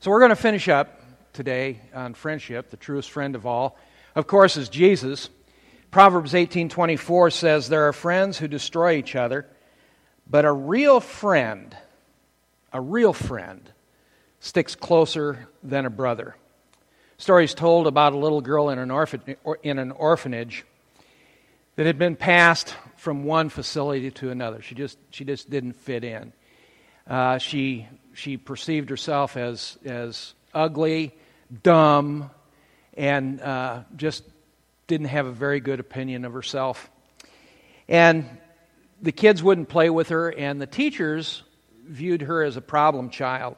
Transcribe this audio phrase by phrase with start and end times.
[0.00, 1.02] So we're going to finish up
[1.32, 3.76] today on friendship, the truest friend of all.
[4.14, 5.28] Of course, is Jesus.
[5.90, 9.48] Proverbs 18:24 says there are friends who destroy each other,
[10.30, 11.76] but a real friend,
[12.72, 13.68] a real friend
[14.38, 16.36] sticks closer than a brother.
[17.16, 19.34] Stories told about a little girl in an, orphan,
[19.64, 20.64] in an orphanage
[21.74, 24.62] that had been passed from one facility to another.
[24.62, 26.32] She just, she just didn't fit in.
[27.04, 27.88] Uh, she,
[28.18, 31.14] she perceived herself as, as ugly,
[31.62, 32.30] dumb,
[32.96, 34.24] and uh, just
[34.88, 36.90] didn't have a very good opinion of herself.
[37.86, 38.28] And
[39.00, 41.44] the kids wouldn't play with her, and the teachers
[41.86, 43.56] viewed her as a problem child.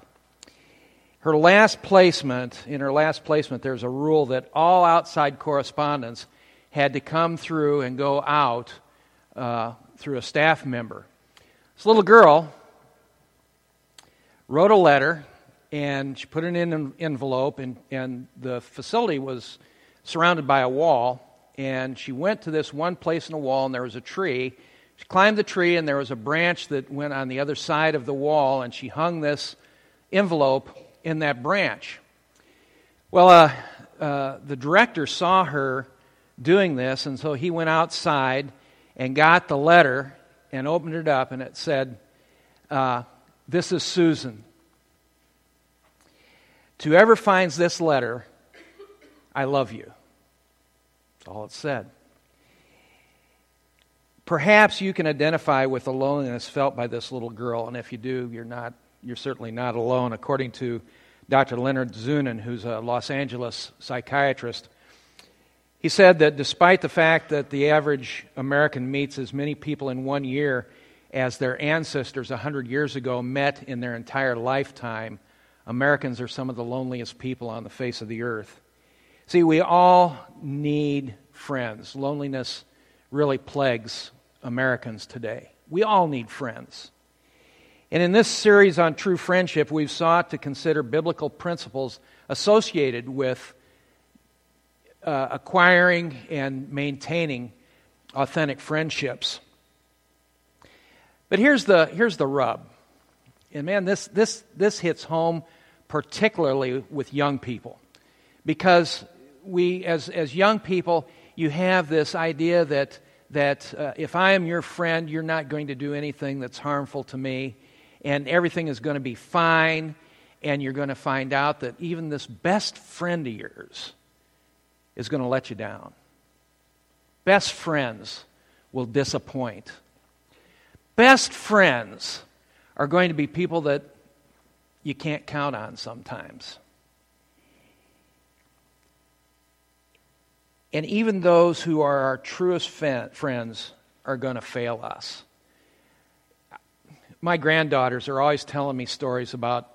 [1.21, 6.27] Her last placement, in her last placement, there's a rule that all outside correspondence
[6.71, 8.73] had to come through and go out
[9.35, 11.07] uh, through a staff member.
[11.77, 12.53] This little girl
[14.51, 15.25] wrote a letter
[15.71, 19.61] and she put it in an envelope, and, and the facility was
[20.03, 21.25] surrounded by a wall.
[21.57, 24.53] And she went to this one place in the wall, and there was a tree.
[24.97, 27.95] She climbed the tree, and there was a branch that went on the other side
[27.95, 29.55] of the wall, and she hung this
[30.11, 32.01] envelope in that branch.
[33.13, 33.53] Well, uh,
[34.01, 35.87] uh, the director saw her
[36.43, 38.51] doing this, and so he went outside
[38.97, 40.17] and got the letter
[40.51, 41.97] and opened it up, and it said,
[42.71, 43.05] uh,
[43.51, 44.45] This is Susan.
[46.79, 48.25] To whoever finds this letter,
[49.35, 49.93] I love you.
[51.19, 51.91] That's all it said.
[54.25, 57.99] Perhaps you can identify with the loneliness felt by this little girl, and if you
[57.99, 60.13] do, you're not you're certainly not alone.
[60.13, 60.81] According to
[61.29, 61.57] Dr.
[61.57, 64.69] Leonard Zunin, who's a Los Angeles psychiatrist,
[65.81, 70.05] he said that despite the fact that the average American meets as many people in
[70.05, 70.69] one year
[71.13, 75.19] as their ancestors 100 years ago met in their entire lifetime,
[75.67, 78.61] Americans are some of the loneliest people on the face of the earth.
[79.27, 81.95] See, we all need friends.
[81.95, 82.65] Loneliness
[83.11, 84.11] really plagues
[84.43, 85.53] Americans today.
[85.69, 86.91] We all need friends.
[87.93, 91.99] And in this series on true friendship, we've sought to consider biblical principles
[92.29, 93.55] associated with
[95.03, 97.53] uh, acquiring and maintaining
[98.15, 99.41] authentic friendships.
[101.31, 102.67] But here's the, here's the rub.
[103.53, 105.43] And man, this, this, this hits home
[105.89, 107.81] particularly with young people.
[108.45, 109.05] Because
[109.45, 112.99] we, as, as young people, you have this idea that,
[113.31, 117.05] that uh, if I am your friend, you're not going to do anything that's harmful
[117.05, 117.57] to me,
[118.05, 119.95] and everything is going to be fine,
[120.43, 123.93] and you're going to find out that even this best friend of yours
[124.97, 125.93] is going to let you down.
[127.25, 128.25] Best friends
[128.73, 129.71] will disappoint.
[131.01, 132.23] Best friends
[132.77, 133.83] are going to be people that
[134.83, 136.59] you can't count on sometimes.
[140.75, 143.73] And even those who are our truest friends
[144.05, 145.23] are going to fail us.
[147.23, 149.71] My granddaughters are always telling me stories about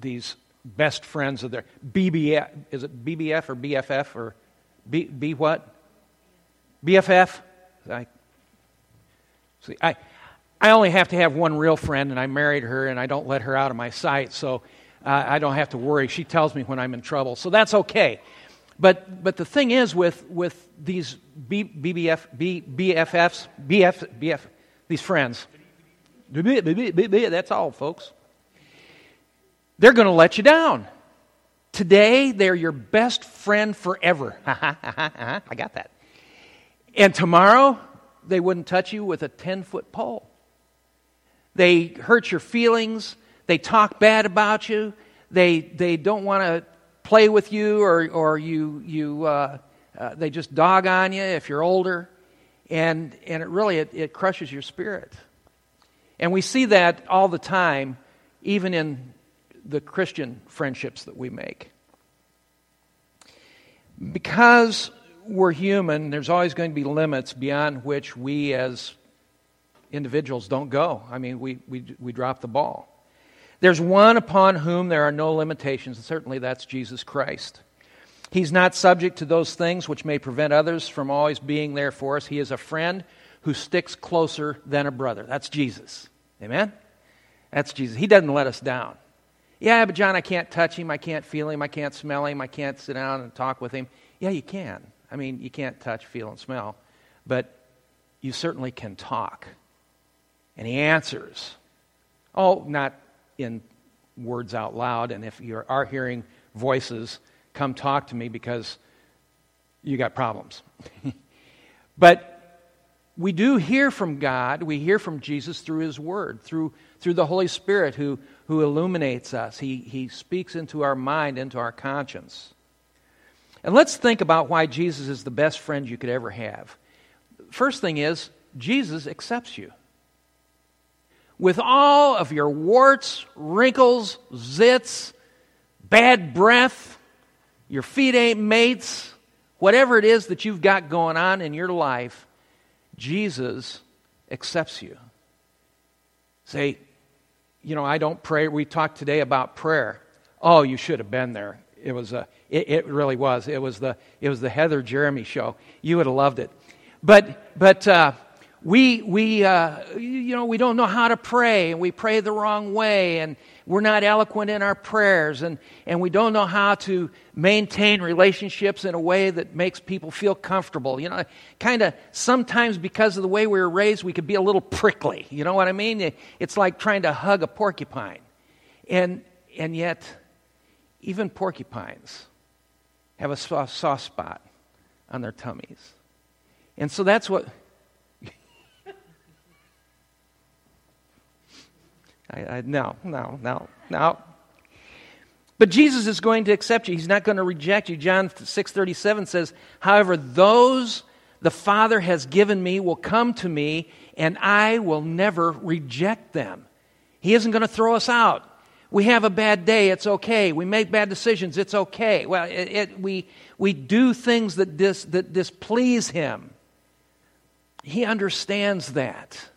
[0.00, 2.50] these best friends of their BBF.
[2.72, 4.34] Is it BBF or BFF or
[4.90, 5.72] B, B what?
[6.84, 7.38] BFF?
[7.88, 8.08] I,
[9.60, 9.94] see, I,
[10.64, 13.26] I only have to have one real friend, and I married her, and I don't
[13.26, 14.62] let her out of my sight, so
[15.04, 16.08] uh, I don't have to worry.
[16.08, 18.18] She tells me when I'm in trouble, so that's okay.
[18.80, 24.40] But, but the thing is, with, with these B, BBF, B, BFFs, BF, BF,
[24.88, 25.46] these friends,
[26.32, 28.12] that's all, folks.
[29.78, 30.88] They're going to let you down.
[31.72, 34.38] Today, they're your best friend forever.
[34.46, 35.90] I got that.
[36.94, 37.78] And tomorrow,
[38.26, 40.30] they wouldn't touch you with a 10 foot pole.
[41.54, 43.16] They hurt your feelings.
[43.46, 44.92] They talk bad about you.
[45.30, 46.64] They, they don't want to
[47.02, 49.58] play with you, or, or you, you, uh,
[49.98, 52.08] uh, they just dog on you if you're older.
[52.70, 55.12] And, and it really it, it crushes your spirit.
[56.18, 57.98] And we see that all the time,
[58.42, 59.12] even in
[59.64, 61.70] the Christian friendships that we make.
[64.12, 64.90] Because
[65.26, 68.94] we're human, there's always going to be limits beyond which we as
[69.94, 71.02] individuals don't go.
[71.10, 72.90] I mean, we, we, we drop the ball.
[73.60, 77.60] There's one upon whom there are no limitations, and certainly that's Jesus Christ.
[78.30, 82.16] He's not subject to those things which may prevent others from always being there for
[82.16, 82.26] us.
[82.26, 83.04] He is a friend
[83.42, 85.22] who sticks closer than a brother.
[85.22, 86.08] That's Jesus.
[86.42, 86.72] Amen?
[87.52, 87.96] That's Jesus.
[87.96, 88.96] He doesn't let us down.
[89.60, 90.90] Yeah, but John, I can't touch him.
[90.90, 91.62] I can't feel him.
[91.62, 92.40] I can't smell him.
[92.40, 93.86] I can't sit down and talk with him.
[94.18, 94.84] Yeah, you can.
[95.10, 96.76] I mean, you can't touch, feel, and smell.
[97.26, 97.56] But
[98.20, 99.46] you certainly can talk.
[100.56, 101.54] And he answers.
[102.34, 102.94] Oh, not
[103.38, 103.62] in
[104.16, 105.10] words out loud.
[105.10, 106.24] And if you are hearing
[106.54, 107.18] voices,
[107.52, 108.78] come talk to me because
[109.82, 110.62] you got problems.
[111.98, 112.30] but
[113.16, 117.26] we do hear from God, we hear from Jesus through His Word, through, through the
[117.26, 118.18] Holy Spirit who,
[118.48, 119.58] who illuminates us.
[119.58, 122.52] He, he speaks into our mind, into our conscience.
[123.62, 126.76] And let's think about why Jesus is the best friend you could ever have.
[127.50, 129.72] First thing is, Jesus accepts you.
[131.38, 135.12] With all of your warts, wrinkles, zits,
[135.82, 136.98] bad breath,
[137.68, 139.12] your feet ain't mates,
[139.58, 142.26] whatever it is that you've got going on in your life,
[142.96, 143.80] Jesus
[144.30, 144.96] accepts you.
[146.44, 146.78] Say,
[147.62, 148.48] you know, I don't pray.
[148.48, 150.00] We talked today about prayer.
[150.40, 151.58] Oh, you should have been there.
[151.82, 153.48] It was a, it, it really was.
[153.48, 155.56] It was the, it was the Heather Jeremy show.
[155.82, 156.50] You would have loved it.
[157.02, 158.12] But, but uh,
[158.64, 162.32] we, we, uh, you know, we don't know how to pray, and we pray the
[162.32, 166.74] wrong way, and we're not eloquent in our prayers, and, and we don't know how
[166.76, 170.98] to maintain relationships in a way that makes people feel comfortable.
[170.98, 171.24] You know,
[171.60, 174.62] kind of sometimes because of the way we were raised, we could be a little
[174.62, 175.26] prickly.
[175.28, 176.12] You know what I mean?
[176.40, 178.20] It's like trying to hug a porcupine.
[178.88, 179.22] And,
[179.58, 180.02] and yet,
[181.02, 182.26] even porcupines
[183.16, 184.40] have a soft, soft spot
[185.10, 185.92] on their tummies.
[186.78, 187.46] And so that's what
[192.34, 194.18] I, I, no, no, no, no.
[195.58, 196.94] But Jesus is going to accept you.
[196.94, 197.96] He's not going to reject you.
[197.96, 201.04] John 6:37 says, "However, those
[201.40, 206.66] the Father has given me will come to me, and I will never reject them."
[207.20, 208.50] He isn't going to throw us out.
[208.90, 210.52] We have a bad day, it's okay.
[210.52, 212.26] We make bad decisions, it's okay.
[212.26, 213.28] Well, it, it, we,
[213.58, 216.50] we do things that, dis, that displease Him.
[217.82, 219.48] He understands that.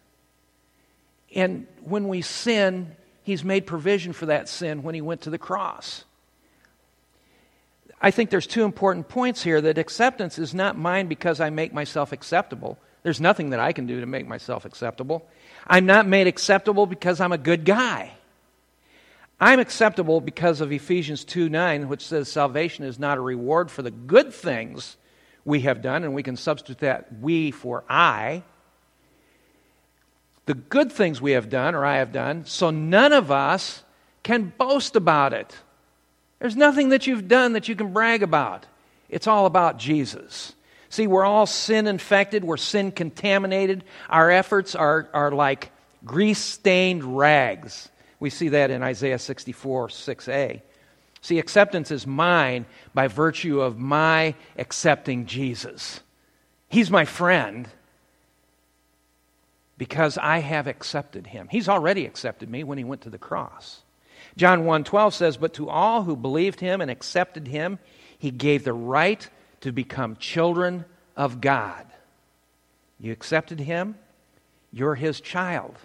[1.37, 5.37] And when we sin, He's made provision for that sin when He went to the
[5.37, 6.03] cross.
[8.01, 11.73] I think there's two important points here that acceptance is not mine because I make
[11.73, 12.77] myself acceptable.
[13.03, 15.27] There's nothing that I can do to make myself acceptable.
[15.65, 18.13] I'm not made acceptable because I'm a good guy.
[19.39, 23.83] I'm acceptable because of Ephesians 2 9, which says salvation is not a reward for
[23.83, 24.97] the good things
[25.45, 28.43] we have done, and we can substitute that we for I
[30.47, 33.83] the good things we have done or I have done, so none of us
[34.23, 35.55] can boast about it.
[36.39, 38.65] There's nothing that you've done that you can brag about.
[39.09, 40.53] It's all about Jesus.
[40.89, 43.83] See, we're all sin infected, we're sin contaminated.
[44.09, 45.71] Our efforts are, are like
[46.05, 47.89] grease stained rags.
[48.19, 50.61] We see that in Isaiah 64 6a.
[51.21, 55.99] See, acceptance is mine by virtue of my accepting Jesus.
[56.69, 57.67] He's my friend,
[59.77, 61.47] because I have accepted him.
[61.49, 63.81] He's already accepted me when he went to the cross.
[64.35, 67.79] John 1:12 says, "But to all who believed him and accepted him,
[68.17, 69.29] he gave the right
[69.61, 70.85] to become children
[71.15, 71.85] of God."
[72.99, 73.97] You accepted him,
[74.71, 75.75] you're his child.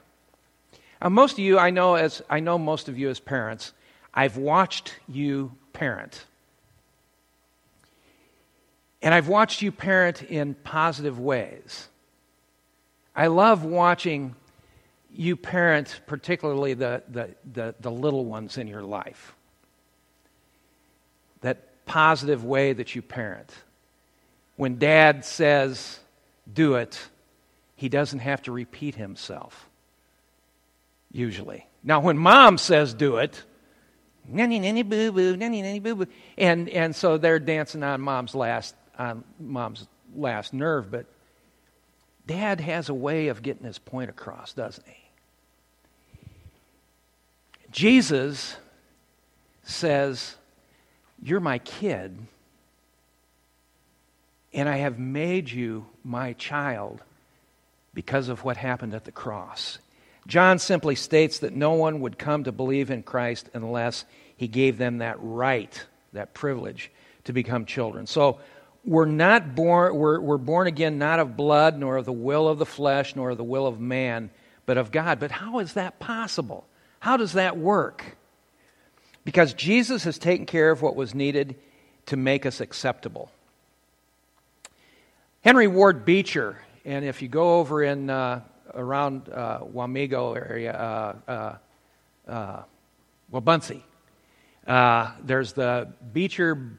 [1.00, 3.72] Now, most of you, I know as I know most of you as parents,
[4.14, 6.26] I've watched you parent.
[9.02, 11.88] And I've watched you parent in positive ways.
[13.14, 14.34] I love watching
[15.14, 19.34] you parents, particularly the, the, the, the, little ones in your life.
[21.42, 23.52] That positive way that you parent.
[24.56, 25.98] When dad says,
[26.52, 26.98] do it,
[27.76, 29.68] he doesn't have to repeat himself,
[31.10, 31.66] usually.
[31.84, 33.42] Now, when mom says, do it,
[34.26, 36.06] nanny nanny boo boo, nanny nanny boo boo,
[36.38, 41.06] and, and so they're dancing on mom's last, on mom's last nerve, but
[42.26, 45.02] Dad has a way of getting his point across, doesn't he?
[47.70, 48.56] Jesus
[49.64, 50.36] says,
[51.22, 52.16] You're my kid,
[54.52, 57.02] and I have made you my child
[57.94, 59.78] because of what happened at the cross.
[60.26, 64.04] John simply states that no one would come to believe in Christ unless
[64.36, 66.90] he gave them that right, that privilege
[67.24, 68.06] to become children.
[68.06, 68.38] So
[68.84, 72.58] we're not born we're, we're born again not of blood nor of the will of
[72.58, 74.30] the flesh nor of the will of man
[74.64, 75.18] but of god.
[75.18, 76.64] But how is that possible?
[77.00, 78.16] How does that work?
[79.24, 81.56] Because jesus has taken care of what was needed
[82.06, 83.30] to make us acceptable.
[85.42, 88.40] Henry ward beecher and if you go over in uh,
[88.74, 92.62] around uh, wamego area uh, uh, uh
[93.32, 93.80] Wabaunsee,
[94.66, 96.78] uh, there's the beecher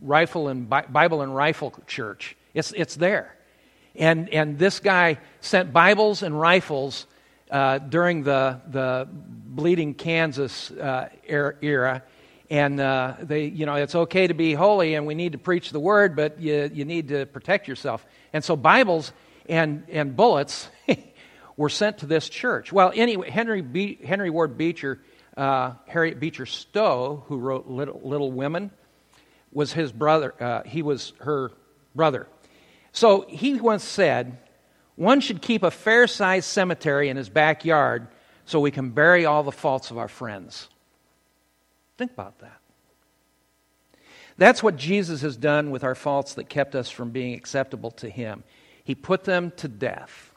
[0.00, 2.36] rifle and Bible and rifle church.
[2.54, 3.36] It's, it's there.
[3.94, 7.06] And, and this guy sent Bibles and rifles
[7.50, 12.02] uh, during the, the bleeding Kansas uh, era.
[12.48, 15.70] And uh, they, you know, it's okay to be holy and we need to preach
[15.70, 18.04] the word, but you, you need to protect yourself.
[18.32, 19.12] And so Bibles
[19.48, 20.68] and, and bullets
[21.56, 22.72] were sent to this church.
[22.72, 25.00] Well, anyway, Henry, Be- Henry Ward Beecher,
[25.36, 28.70] uh, Harriet Beecher Stowe, who wrote Little, Little Women,
[29.52, 30.34] was his brother.
[30.40, 31.52] Uh, he was her
[31.94, 32.26] brother.
[32.92, 34.38] So he once said,
[34.96, 38.08] one should keep a fair sized cemetery in his backyard
[38.44, 40.68] so we can bury all the faults of our friends.
[41.96, 42.60] Think about that.
[44.36, 48.08] That's what Jesus has done with our faults that kept us from being acceptable to
[48.08, 48.42] him.
[48.84, 50.32] He put them to death,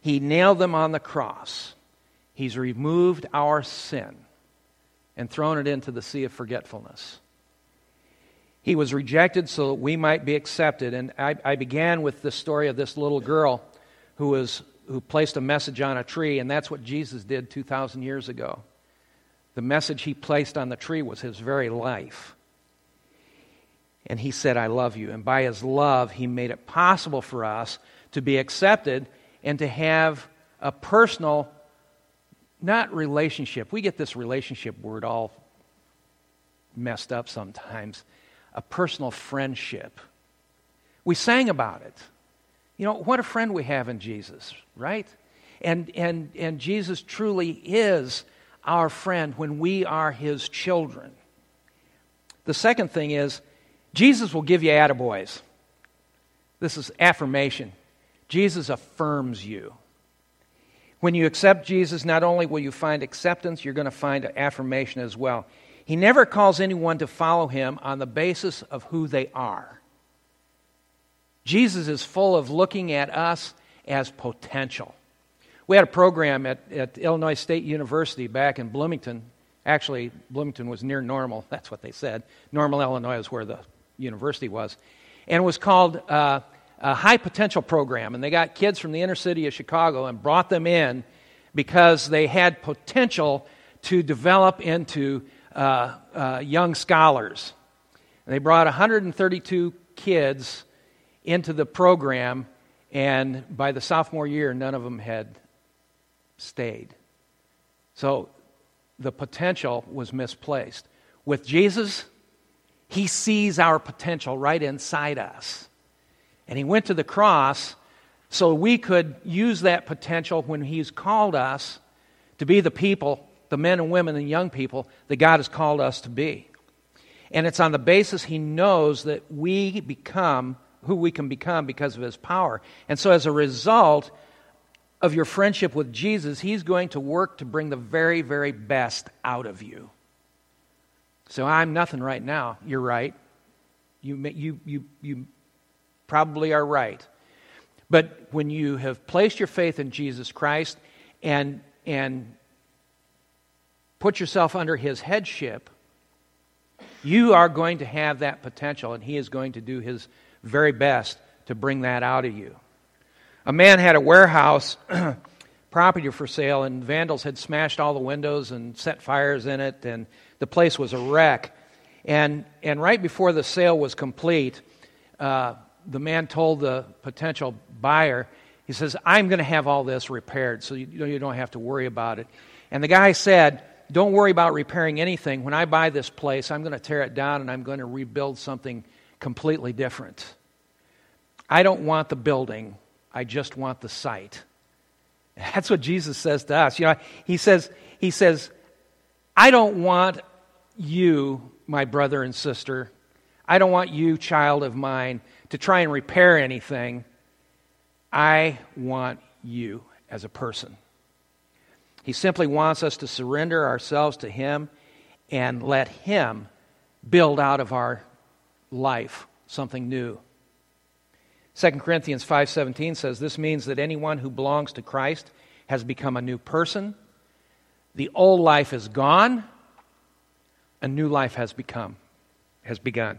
[0.00, 1.74] He nailed them on the cross.
[2.34, 4.16] He's removed our sin
[5.16, 7.18] and thrown it into the sea of forgetfulness.
[8.68, 10.92] He was rejected so that we might be accepted.
[10.92, 13.62] And I, I began with the story of this little girl
[14.16, 18.02] who, was, who placed a message on a tree, and that's what Jesus did 2,000
[18.02, 18.62] years ago.
[19.54, 22.36] The message he placed on the tree was his very life.
[24.04, 25.12] And he said, I love you.
[25.12, 27.78] And by his love, he made it possible for us
[28.12, 29.06] to be accepted
[29.42, 30.28] and to have
[30.60, 31.50] a personal,
[32.60, 33.72] not relationship.
[33.72, 35.32] We get this relationship word all
[36.76, 38.04] messed up sometimes
[38.54, 40.00] a personal friendship.
[41.04, 41.96] We sang about it.
[42.76, 45.06] You know, what a friend we have in Jesus, right?
[45.60, 48.24] And, and, and Jesus truly is
[48.64, 51.10] our friend when we are his children.
[52.44, 53.40] The second thing is,
[53.94, 55.40] Jesus will give you attaboys.
[56.60, 57.72] This is affirmation.
[58.28, 59.74] Jesus affirms you.
[61.00, 65.00] When you accept Jesus, not only will you find acceptance, you're going to find affirmation
[65.00, 65.46] as well.
[65.88, 69.80] He never calls anyone to follow him on the basis of who they are.
[71.46, 73.54] Jesus is full of looking at us
[73.86, 74.94] as potential.
[75.66, 79.22] We had a program at, at Illinois State University back in Bloomington.
[79.64, 81.46] Actually, Bloomington was near Normal.
[81.48, 82.22] That's what they said.
[82.52, 83.60] Normal, Illinois is where the
[83.96, 84.76] university was.
[85.26, 86.40] And it was called uh,
[86.80, 88.14] a High Potential Program.
[88.14, 91.02] And they got kids from the inner city of Chicago and brought them in
[91.54, 93.46] because they had potential
[93.84, 95.22] to develop into
[95.58, 97.52] uh, uh, young scholars.
[98.24, 100.64] And they brought 132 kids
[101.24, 102.46] into the program,
[102.92, 105.36] and by the sophomore year, none of them had
[106.36, 106.94] stayed.
[107.94, 108.28] So
[109.00, 110.86] the potential was misplaced.
[111.24, 112.04] With Jesus,
[112.86, 115.68] he sees our potential right inside us.
[116.46, 117.74] And he went to the cross
[118.30, 121.80] so we could use that potential when he's called us
[122.38, 125.80] to be the people the men and women and young people that God has called
[125.80, 126.48] us to be.
[127.30, 131.96] And it's on the basis He knows that we become who we can become because
[131.96, 132.62] of His power.
[132.88, 134.10] And so, as a result
[135.00, 139.08] of your friendship with Jesus, He's going to work to bring the very, very best
[139.24, 139.90] out of you.
[141.28, 142.58] So, I'm nothing right now.
[142.66, 143.14] You're right.
[144.00, 145.26] You, you, you, you
[146.06, 147.06] probably are right.
[147.90, 150.78] But when you have placed your faith in Jesus Christ
[151.22, 152.34] and, and
[153.98, 155.70] put yourself under his headship,
[157.02, 160.08] you are going to have that potential, and he is going to do his
[160.42, 162.54] very best to bring that out of you.
[163.46, 164.76] A man had a warehouse
[165.70, 169.84] property for sale, and vandals had smashed all the windows and set fires in it,
[169.84, 170.06] and
[170.38, 171.56] the place was a wreck.
[172.04, 174.60] And, and right before the sale was complete,
[175.18, 175.54] uh,
[175.86, 178.28] the man told the potential buyer,
[178.66, 181.58] he says, I'm going to have all this repaired, so you, you don't have to
[181.58, 182.26] worry about it.
[182.70, 185.44] And the guy said, don't worry about repairing anything.
[185.44, 187.86] When I buy this place, I'm going to tear it down and I'm going to
[187.86, 188.84] rebuild something
[189.20, 190.34] completely different.
[191.48, 192.76] I don't want the building,
[193.12, 194.42] I just want the site.
[195.36, 196.78] That's what Jesus says to us.
[196.78, 198.50] You know, he says, he says,
[199.36, 200.20] I don't want
[200.76, 202.90] you, my brother and sister,
[203.46, 207.04] I don't want you, child of mine, to try and repair anything.
[208.12, 210.76] I want you as a person.
[212.02, 214.70] He simply wants us to surrender ourselves to Him
[215.30, 216.48] and let Him
[217.08, 218.02] build out of our
[218.70, 220.18] life something new.
[221.54, 225.30] 2 Corinthians 5:17 says this means that anyone who belongs to Christ
[225.66, 226.94] has become a new person.
[227.94, 229.44] The old life is gone,
[230.80, 231.96] a new life has become
[232.62, 233.18] has begun.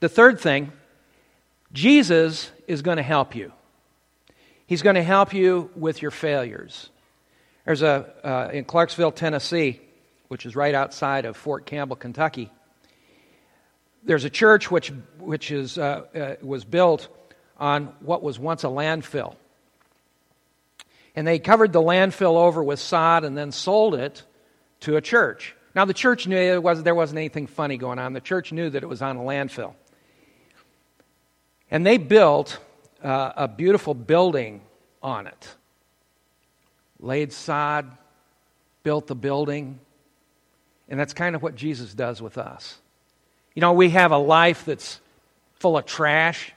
[0.00, 0.70] The third thing,
[1.72, 3.52] Jesus is going to help you.
[4.66, 6.90] He's going to help you with your failures.
[7.64, 9.80] There's a, uh, in Clarksville, Tennessee,
[10.28, 12.50] which is right outside of Fort Campbell, Kentucky,
[14.04, 17.08] there's a church which, which is, uh, uh, was built
[17.58, 19.34] on what was once a landfill.
[21.16, 24.22] And they covered the landfill over with sod and then sold it
[24.80, 25.54] to a church.
[25.74, 28.12] Now, the church knew it was, there wasn't anything funny going on.
[28.12, 29.74] The church knew that it was on a landfill.
[31.70, 32.58] And they built
[33.02, 34.60] uh, a beautiful building
[35.02, 35.54] on it.
[37.04, 37.90] Laid sod,
[38.82, 39.78] built the building.
[40.88, 42.78] And that's kind of what Jesus does with us.
[43.54, 45.00] You know, we have a life that's
[45.54, 46.52] full of trash,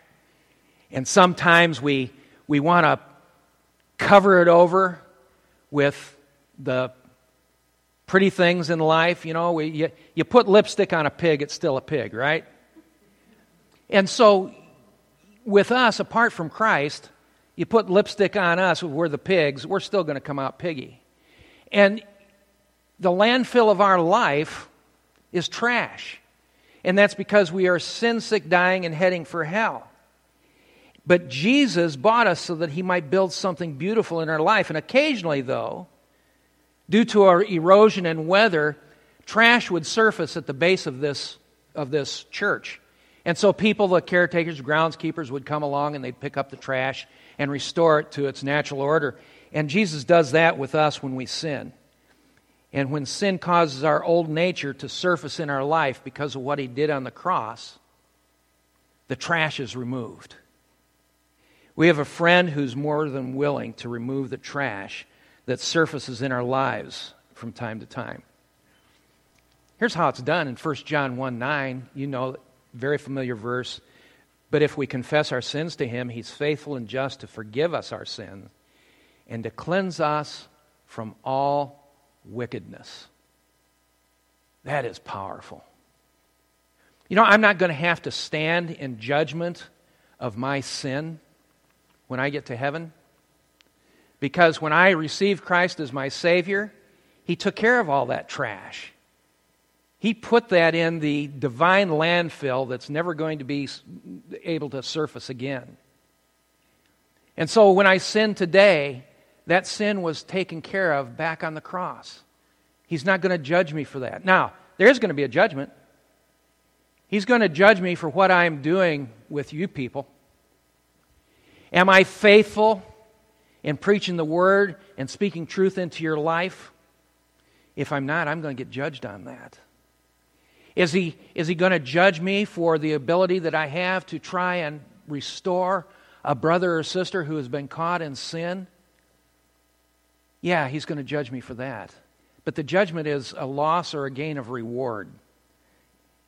[0.92, 2.12] and sometimes we,
[2.48, 3.00] we want to
[3.98, 5.00] cover it over
[5.70, 6.18] with
[6.58, 6.92] the
[8.08, 9.26] pretty things in life.
[9.26, 12.46] You know, we, you, you put lipstick on a pig, it's still a pig, right?
[13.90, 14.54] And so,
[15.46, 17.10] with us, apart from Christ,
[17.58, 21.02] you put lipstick on us, we're the pigs, we're still going to come out piggy.
[21.72, 22.02] And
[23.00, 24.70] the landfill of our life
[25.32, 26.22] is trash.
[26.84, 29.90] And that's because we are sin sick, dying, and heading for hell.
[31.06, 34.70] But Jesus bought us so that he might build something beautiful in our life.
[34.70, 35.88] And occasionally, though,
[36.90, 38.78] due to our erosion and weather,
[39.26, 41.38] trash would surface at the base of this,
[41.74, 42.80] of this church.
[43.26, 47.08] And so people, the caretakers, groundskeepers, would come along and they'd pick up the trash
[47.38, 49.16] and restore it to its natural order.
[49.54, 51.74] And Jesus does that with us when we sin.
[52.74, 56.60] And when sin causes our old nature to surface in our life because of what
[56.60, 57.80] he did on the cross,
[59.08, 60.36] the trash is removed.
[61.76, 65.06] We have a friend who's more than willing to remove the trash
[65.46, 68.24] that surfaces in our lives from time to time.
[69.78, 71.90] Here's how it's done in 1 John 1 9.
[71.94, 72.36] You know,
[72.74, 73.80] very familiar verse.
[74.50, 77.92] But if we confess our sins to him, he's faithful and just to forgive us
[77.92, 78.50] our sins
[79.28, 80.48] and to cleanse us
[80.86, 81.92] from all
[82.24, 83.08] wickedness.
[84.64, 85.64] That is powerful.
[87.10, 89.68] You know, I'm not going to have to stand in judgment
[90.20, 91.20] of my sin
[92.08, 92.94] when I get to heaven.
[94.20, 96.74] Because when I received Christ as my Savior,
[97.24, 98.92] He took care of all that trash.
[100.00, 103.68] He put that in the divine landfill that's never going to be
[104.44, 105.78] able to surface again.
[107.36, 109.06] And so when I sin today,
[109.48, 112.22] that sin was taken care of back on the cross.
[112.86, 114.24] He's not going to judge me for that.
[114.24, 115.72] Now, there is going to be a judgment.
[117.08, 120.08] He's going to judge me for what I'm doing with you people.
[121.74, 122.84] Am I faithful
[123.64, 126.72] in preaching the word and speaking truth into your life?
[127.76, 129.58] If I'm not, I'm going to get judged on that.
[130.78, 134.20] Is he, is he going to judge me for the ability that I have to
[134.20, 135.88] try and restore
[136.24, 138.68] a brother or sister who has been caught in sin?
[140.40, 141.96] Yeah, he's going to judge me for that.
[142.46, 145.10] But the judgment is a loss or a gain of reward.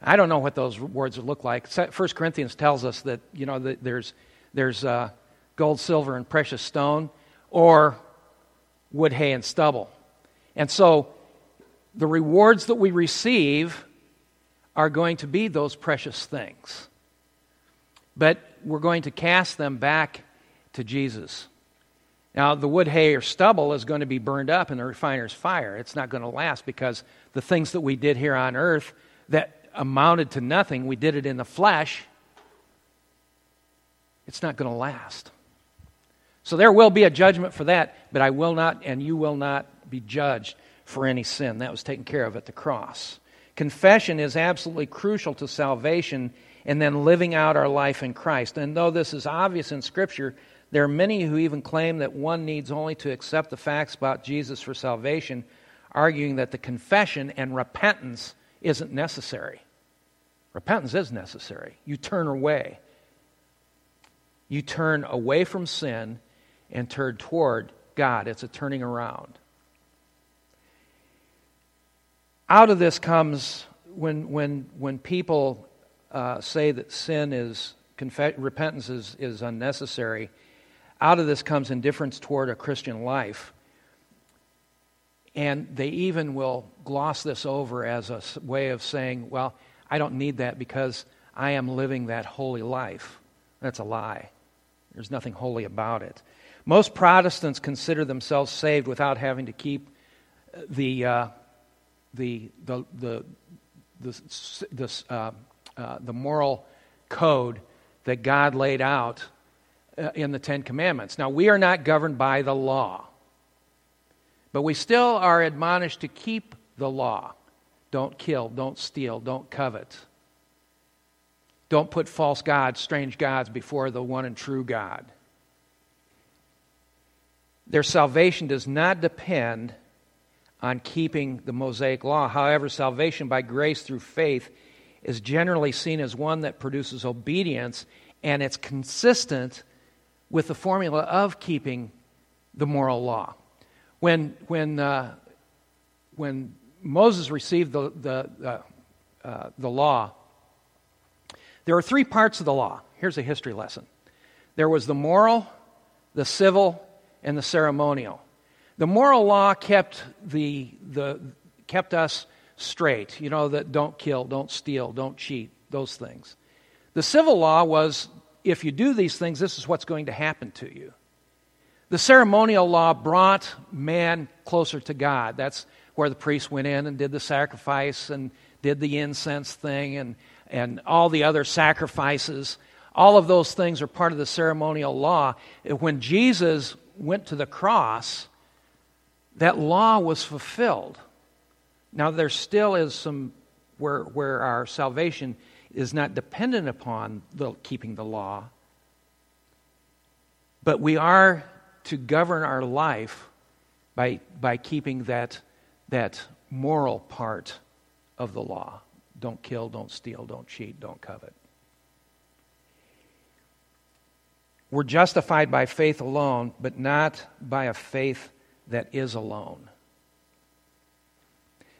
[0.01, 1.67] I don't know what those words look like.
[1.67, 4.13] First Corinthians tells us that you know that there's
[4.55, 5.12] there's uh,
[5.57, 7.12] gold, silver, and precious stone,
[7.51, 7.99] or
[8.91, 9.91] wood, hay, and stubble.
[10.55, 11.09] And so
[11.93, 13.85] the rewards that we receive
[14.80, 16.88] are going to be those precious things.
[18.15, 20.22] But we're going to cast them back
[20.72, 21.48] to Jesus.
[22.34, 25.34] Now, the wood, hay, or stubble is going to be burned up in the refiner's
[25.34, 25.76] fire.
[25.76, 28.94] It's not going to last because the things that we did here on earth
[29.28, 32.06] that amounted to nothing, we did it in the flesh,
[34.28, 35.30] it's not going to last.
[36.44, 39.36] So there will be a judgment for that, but I will not, and you will
[39.36, 41.58] not be judged for any sin.
[41.58, 43.20] That was taken care of at the cross.
[43.60, 46.32] Confession is absolutely crucial to salvation
[46.63, 48.58] and then living out our life in Christ.
[48.58, 50.38] And though this is obvious in Scripture,
[50.72, 54.24] there are many who even claim that one needs only to accept the facts about
[54.24, 55.43] Jesus for salvation,
[55.91, 59.62] arguing that the confession and repentance isn't necessary.
[60.54, 61.78] Repentance is necessary.
[61.84, 62.80] You turn away.
[64.48, 66.22] You turn away from sin
[66.72, 68.30] and turn toward God.
[68.30, 69.38] It's a turning around.
[72.49, 75.69] Out of this comes when, when, when people
[76.12, 80.31] uh, say that sin is, conf- repentance is, is unnecessary,
[80.99, 83.53] out of this comes indifference toward a Christian life.
[85.35, 89.53] And they even will gloss this over as a way of saying, well,
[89.88, 93.19] I don't need that because I am living that holy life.
[93.62, 94.31] That's a lie.
[94.95, 96.19] There's nothing holy about it.
[96.65, 99.88] Most Protestants consider themselves saved without having to keep
[100.67, 101.27] the, uh,
[102.13, 103.26] the, the, the,
[104.00, 104.22] the,
[104.72, 105.32] the, uh,
[105.78, 106.65] uh, the moral
[107.08, 107.60] code
[108.04, 109.24] that God laid out
[109.98, 111.17] uh, in the Ten Commandments.
[111.17, 113.08] Now, we are not governed by the law,
[114.52, 117.34] but we still are admonished to keep the law.
[117.91, 119.98] Don't kill, don't steal, don't covet.
[121.69, 125.06] Don't put false gods, strange gods, before the one and true God.
[127.67, 129.76] Their salvation does not depend
[130.62, 132.28] on keeping the Mosaic law.
[132.28, 134.50] However, salvation by grace through faith
[135.04, 137.86] is generally seen as one that produces obedience
[138.24, 139.63] and it's consistent
[140.30, 141.91] with the formula of keeping
[142.54, 143.36] the moral law.
[144.00, 145.15] When, when, uh,
[146.15, 148.62] when Moses received the, the, uh,
[149.28, 150.13] uh, the law,
[151.65, 152.82] there are three parts of the law.
[152.95, 153.86] Here's a history lesson
[154.56, 155.48] there was the moral,
[156.15, 156.86] the civil,
[157.24, 158.22] and the ceremonial.
[158.80, 161.20] The moral law kept, the, the,
[161.68, 163.20] kept us straight.
[163.20, 166.36] You know, that don't kill, don't steal, don't cheat, those things.
[166.94, 168.08] The civil law was
[168.44, 170.94] if you do these things, this is what's going to happen to you.
[171.89, 175.36] The ceremonial law brought man closer to God.
[175.36, 175.65] That's
[175.96, 180.15] where the priest went in and did the sacrifice and did the incense thing and,
[180.48, 182.58] and all the other sacrifices.
[182.96, 185.36] All of those things are part of the ceremonial law.
[185.65, 188.30] When Jesus went to the cross,
[189.38, 190.98] that law was fulfilled.
[191.92, 193.34] Now, there still is some
[193.78, 195.36] where, where our salvation
[195.74, 198.50] is not dependent upon the, keeping the law,
[200.63, 201.44] but we are
[201.86, 203.30] to govern our life
[203.96, 205.39] by, by keeping that,
[205.89, 207.58] that moral part
[208.18, 208.82] of the law.
[209.20, 211.34] Don't kill, don't steal, don't cheat, don't covet.
[214.72, 218.30] We're justified by faith alone, but not by a faith
[218.69, 219.69] that is alone.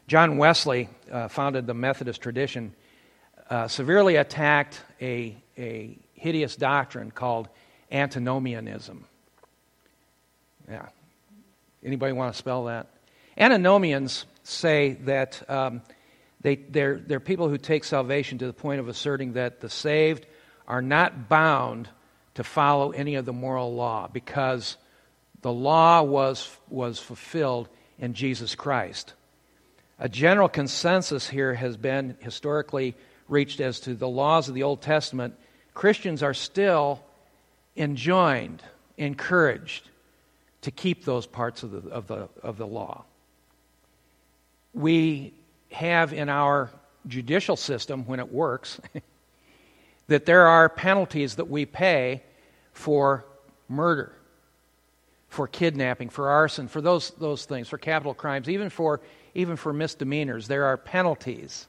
[0.06, 2.74] John Wesley uh, founded the Methodist tradition
[3.48, 7.48] uh, severely attacked a, a hideous doctrine called
[7.90, 9.04] antinomianism.
[10.68, 10.86] Yeah.
[11.84, 12.86] Anybody want to spell that?
[13.36, 15.82] Antinomians say that um,
[16.40, 20.26] they, they're, they're people who take salvation to the point of asserting that the saved
[20.68, 21.88] are not bound
[22.34, 24.76] to follow any of the moral law because
[25.42, 29.14] the law was, was fulfilled in Jesus Christ.
[29.98, 32.94] A general consensus here has been historically
[33.28, 35.34] reached as to the laws of the Old Testament,
[35.72, 37.02] Christians are still
[37.76, 38.62] enjoined,
[38.98, 39.88] encouraged
[40.62, 43.04] to keep those parts of the, of the, of the law.
[44.74, 45.32] We
[45.72, 46.70] have in our
[47.06, 48.80] judicial system, when it works,
[50.08, 52.22] that there are penalties that we pay
[52.72, 53.24] for
[53.68, 54.12] murder,
[55.30, 59.00] for kidnapping, for arson, for those, those things, for capital crimes, even for,
[59.32, 60.48] even for misdemeanors.
[60.48, 61.68] There are penalties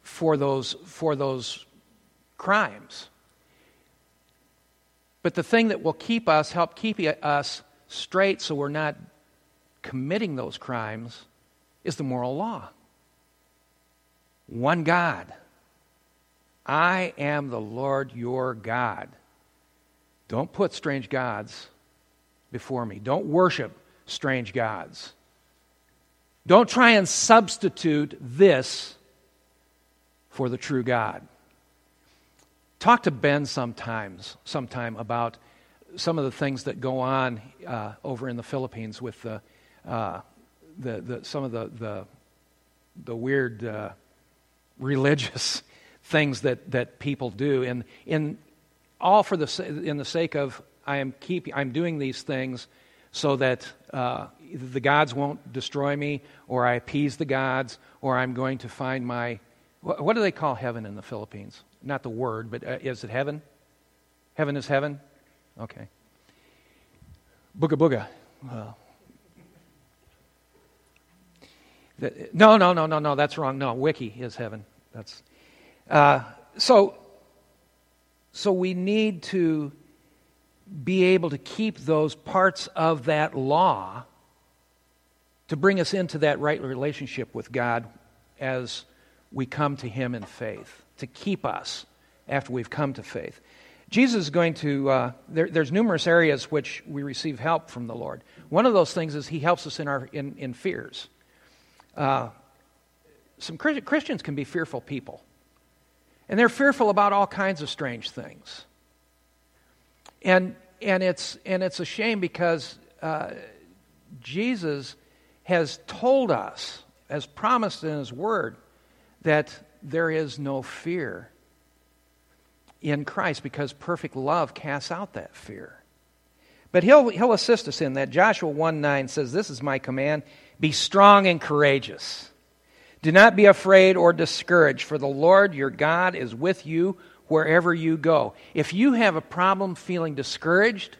[0.00, 1.66] for those, for those
[2.38, 3.08] crimes.
[5.24, 8.96] But the thing that will keep us, help keep us straight so we're not
[9.82, 11.24] committing those crimes,
[11.82, 12.68] is the moral law.
[14.46, 15.32] One God.
[16.64, 19.08] I am the Lord your God.
[20.28, 21.68] Don't put strange gods
[22.52, 22.98] before me.
[22.98, 25.12] Don't worship strange gods.
[26.46, 28.96] Don't try and substitute this
[30.30, 31.26] for the true God.
[32.78, 35.36] Talk to Ben sometimes, sometime about
[35.96, 39.40] some of the things that go on uh, over in the Philippines with the,
[39.86, 40.20] uh,
[40.78, 42.04] the, the, some of the, the,
[43.04, 43.90] the weird uh,
[44.78, 45.62] religious
[46.04, 47.62] things that, that people do.
[47.62, 48.38] And in
[49.00, 52.66] all for the, in the sake of I am keeping, I'm doing these things
[53.12, 58.32] so that uh, the gods won't destroy me, or I appease the gods, or I'm
[58.34, 59.40] going to find my
[59.80, 61.62] what do they call heaven in the Philippines?
[61.82, 63.42] Not the word, but uh, is it heaven?
[64.34, 65.00] Heaven is heaven?
[65.60, 65.88] Okay.
[67.58, 68.06] Booga booga.
[72.00, 73.58] The, no, no, no, no, no, that's wrong.
[73.58, 74.64] No, wiki is heaven.
[74.92, 75.22] That's
[75.90, 76.22] uh,
[76.56, 76.94] so.
[78.32, 79.72] So we need to
[80.84, 84.04] be able to keep those parts of that law
[85.48, 87.86] to bring us into that right relationship with God
[88.38, 88.84] as
[89.32, 91.86] we come to Him in faith, to keep us
[92.28, 93.40] after we've come to faith.
[93.90, 97.94] Jesus is going to, uh, there, there's numerous areas which we receive help from the
[97.94, 98.22] Lord.
[98.50, 101.08] One of those things is He helps us in, our, in, in fears.
[101.96, 102.28] Uh,
[103.38, 105.22] some Christians can be fearful people,
[106.28, 108.64] and they're fearful about all kinds of strange things.
[110.22, 113.30] And, and, it's, and it's a shame because uh,
[114.20, 114.96] Jesus
[115.44, 118.56] has told us, as promised in His Word,
[119.22, 121.30] that there is no fear
[122.80, 125.74] in Christ because perfect love casts out that fear.
[126.70, 128.10] But he'll, he'll assist us in that.
[128.10, 130.22] Joshua 1 9 says, This is my command
[130.60, 132.28] be strong and courageous.
[133.00, 137.72] Do not be afraid or discouraged, for the Lord your God is with you wherever
[137.74, 138.34] you go.
[138.54, 140.96] If you have a problem feeling discouraged,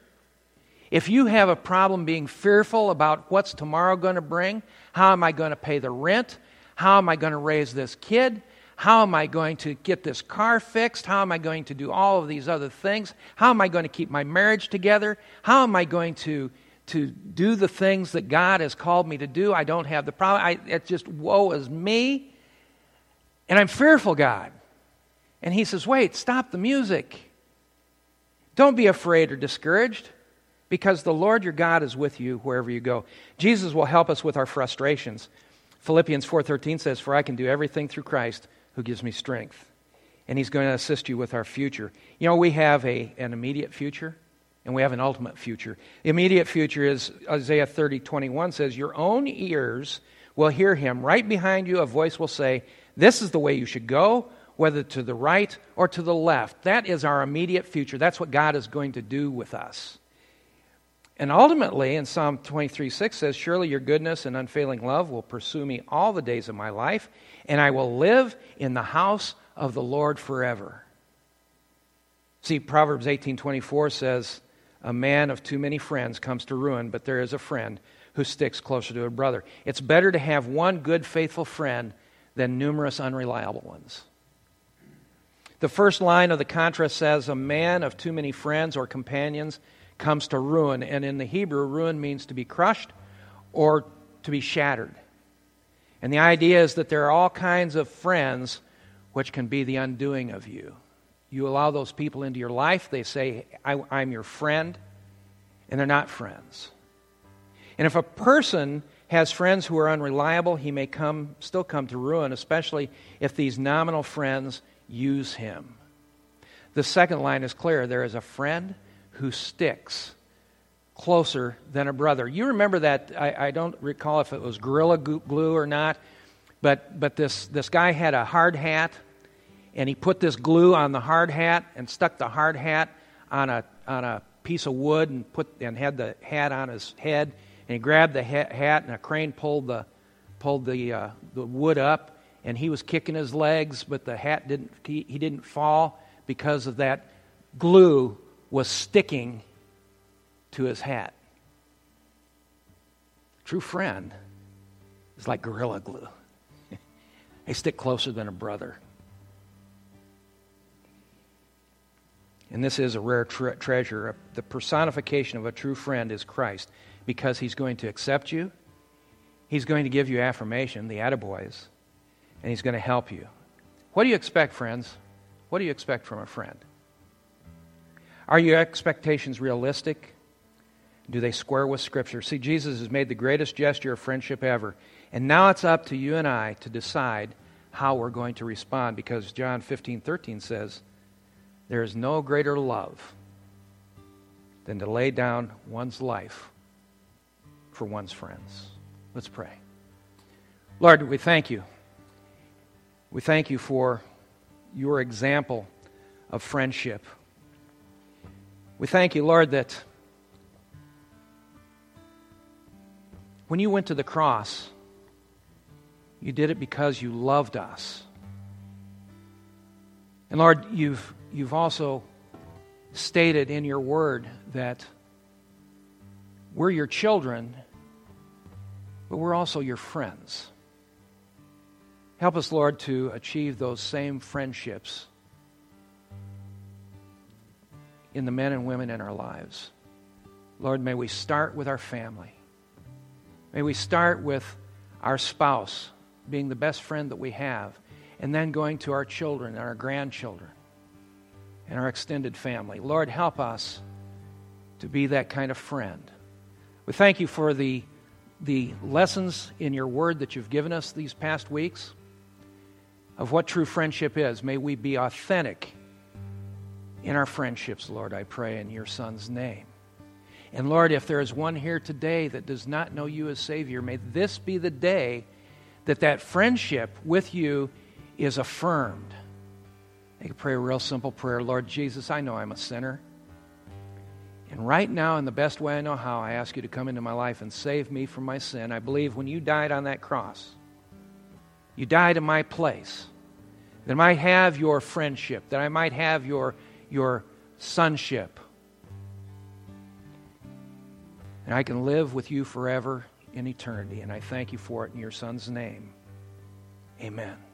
[0.90, 4.62] If you have a problem being fearful about what's tomorrow going to bring,
[4.92, 6.38] how am I going to pay the rent?
[6.76, 8.42] How am I going to raise this kid?
[8.76, 11.04] How am I going to get this car fixed?
[11.04, 13.12] How am I going to do all of these other things?
[13.36, 15.18] How am I going to keep my marriage together?
[15.42, 16.50] How am I going to,
[16.86, 19.52] to do the things that God has called me to do?
[19.52, 20.46] I don't have the problem.
[20.46, 22.32] I, it's just woe is me.
[23.48, 24.52] And I'm fearful, God.
[25.42, 27.30] And He says, wait, stop the music.
[28.56, 30.08] Don't be afraid or discouraged
[30.68, 33.04] because the Lord your God is with you wherever you go.
[33.38, 35.28] Jesus will help us with our frustrations.
[35.80, 38.48] Philippians 4:13 says, "For I can do everything through Christ
[38.78, 39.68] who gives me strength.
[40.28, 41.90] And He's going to assist you with our future.
[42.20, 44.16] You know, we have a, an immediate future
[44.64, 45.76] and we have an ultimate future.
[46.04, 50.00] The immediate future is Isaiah 30, 21 says, Your own ears
[50.36, 51.02] will hear him.
[51.02, 52.62] Right behind you, a voice will say,
[52.96, 54.26] This is the way you should go,
[54.58, 56.64] whether to the right or to the left.
[56.64, 57.96] That is our immediate future.
[57.96, 59.98] That's what God is going to do with us.
[61.16, 65.64] And ultimately, in Psalm 23 6 says, Surely your goodness and unfailing love will pursue
[65.64, 67.08] me all the days of my life,
[67.46, 70.82] and I will live in the house of the Lord forever.
[72.42, 74.40] See, Proverbs 18:24 says,
[74.82, 77.78] "A man of too many friends comes to ruin, but there is a friend
[78.14, 81.94] who sticks closer to a brother." It's better to have one good faithful friend
[82.34, 84.02] than numerous unreliable ones.
[85.60, 89.58] The first line of the contrast says, "A man of too many friends or companions
[89.98, 92.92] comes to ruin," and in the Hebrew, ruin means to be crushed
[93.52, 93.84] or
[94.22, 94.94] to be shattered.
[96.00, 98.60] And the idea is that there are all kinds of friends
[99.12, 100.76] which can be the undoing of you.
[101.30, 104.78] You allow those people into your life, they say, I, am your friend,
[105.68, 106.70] and they're not friends.
[107.76, 111.98] And if a person has friends who are unreliable, he may come, still come to
[111.98, 115.74] ruin, especially if these nominal friends use him.
[116.74, 118.74] The second line is clear there is a friend
[119.12, 120.14] who sticks
[120.94, 122.26] closer than a brother.
[122.26, 125.96] You remember that, I, I, don't recall if it was Gorilla Glue or not,
[126.60, 128.92] but, but this, this guy had a hard hat,
[129.74, 132.88] and he put this glue on the hard hat and stuck the hard hat
[133.30, 136.94] on a, on a piece of wood and, put, and had the hat on his
[136.98, 137.32] head.
[137.68, 139.86] And he grabbed the hat, and a crane pulled the,
[140.40, 144.48] pulled the, uh, the wood up, and he was kicking his legs, but the hat
[144.48, 147.06] didn't, he, he didn't fall because of that
[147.58, 148.16] glue
[148.50, 149.42] was sticking
[150.52, 151.14] to his hat.
[153.44, 154.12] True friend
[155.18, 156.08] is like gorilla glue.
[157.46, 158.78] they stick closer than a brother.
[162.50, 164.16] And this is a rare tre- treasure.
[164.34, 166.70] The personification of a true friend is Christ
[167.04, 168.52] because he's going to accept you,
[169.48, 171.68] he's going to give you affirmation, the attaboys,
[172.42, 173.26] and he's going to help you.
[173.92, 174.94] What do you expect, friends?
[175.48, 176.58] What do you expect from a friend?
[178.28, 180.14] Are your expectations realistic?
[181.10, 182.20] Do they square with Scripture?
[182.20, 184.76] See, Jesus has made the greatest gesture of friendship ever.
[185.12, 187.34] And now it's up to you and I to decide
[187.70, 190.82] how we're going to respond because John 15 13 says,
[191.68, 193.14] There is no greater love
[194.64, 196.50] than to lay down one's life
[197.72, 198.66] for one's friends.
[199.14, 199.52] Let's pray.
[200.80, 201.62] Lord, we thank you.
[203.10, 204.02] We thank you for
[204.74, 205.66] your example
[206.30, 207.04] of friendship.
[208.78, 209.82] We thank you, Lord, that
[213.48, 214.68] When you went to the cross,
[216.20, 218.02] you did it because you loved us.
[220.30, 222.02] And Lord, you've, you've also
[222.92, 224.84] stated in your word that
[226.54, 227.56] we're your children,
[229.08, 230.48] but we're also your friends.
[232.18, 235.06] Help us, Lord, to achieve those same friendships
[238.12, 239.70] in the men and women in our lives.
[240.58, 242.34] Lord, may we start with our family.
[243.52, 244.44] May we start with
[245.00, 245.90] our spouse
[246.28, 247.78] being the best friend that we have,
[248.18, 250.50] and then going to our children and our grandchildren
[251.68, 252.80] and our extended family.
[252.80, 253.80] Lord, help us
[254.80, 256.02] to be that kind of friend.
[256.84, 257.84] We thank you for the,
[258.40, 261.92] the lessons in your word that you've given us these past weeks
[263.18, 264.42] of what true friendship is.
[264.42, 265.74] May we be authentic
[267.02, 269.66] in our friendships, Lord, I pray in your Son's name.
[270.52, 273.82] And Lord, if there is one here today that does not know you as Savior,
[273.82, 275.24] may this be the day
[275.84, 277.70] that that friendship with you
[278.16, 279.14] is affirmed.
[280.20, 283.00] I can pray a real simple prayer Lord Jesus, I know I'm a sinner.
[284.50, 286.88] And right now, in the best way I know how, I ask you to come
[286.88, 288.72] into my life and save me from my sin.
[288.72, 290.54] I believe when you died on that cross,
[291.78, 293.06] you died in my place,
[293.86, 296.54] that I might have your friendship, that I might have your,
[296.90, 297.24] your
[297.58, 298.38] sonship
[301.48, 304.02] And I can live with you forever in eternity.
[304.02, 305.94] And I thank you for it in your Son's name.
[307.00, 307.47] Amen.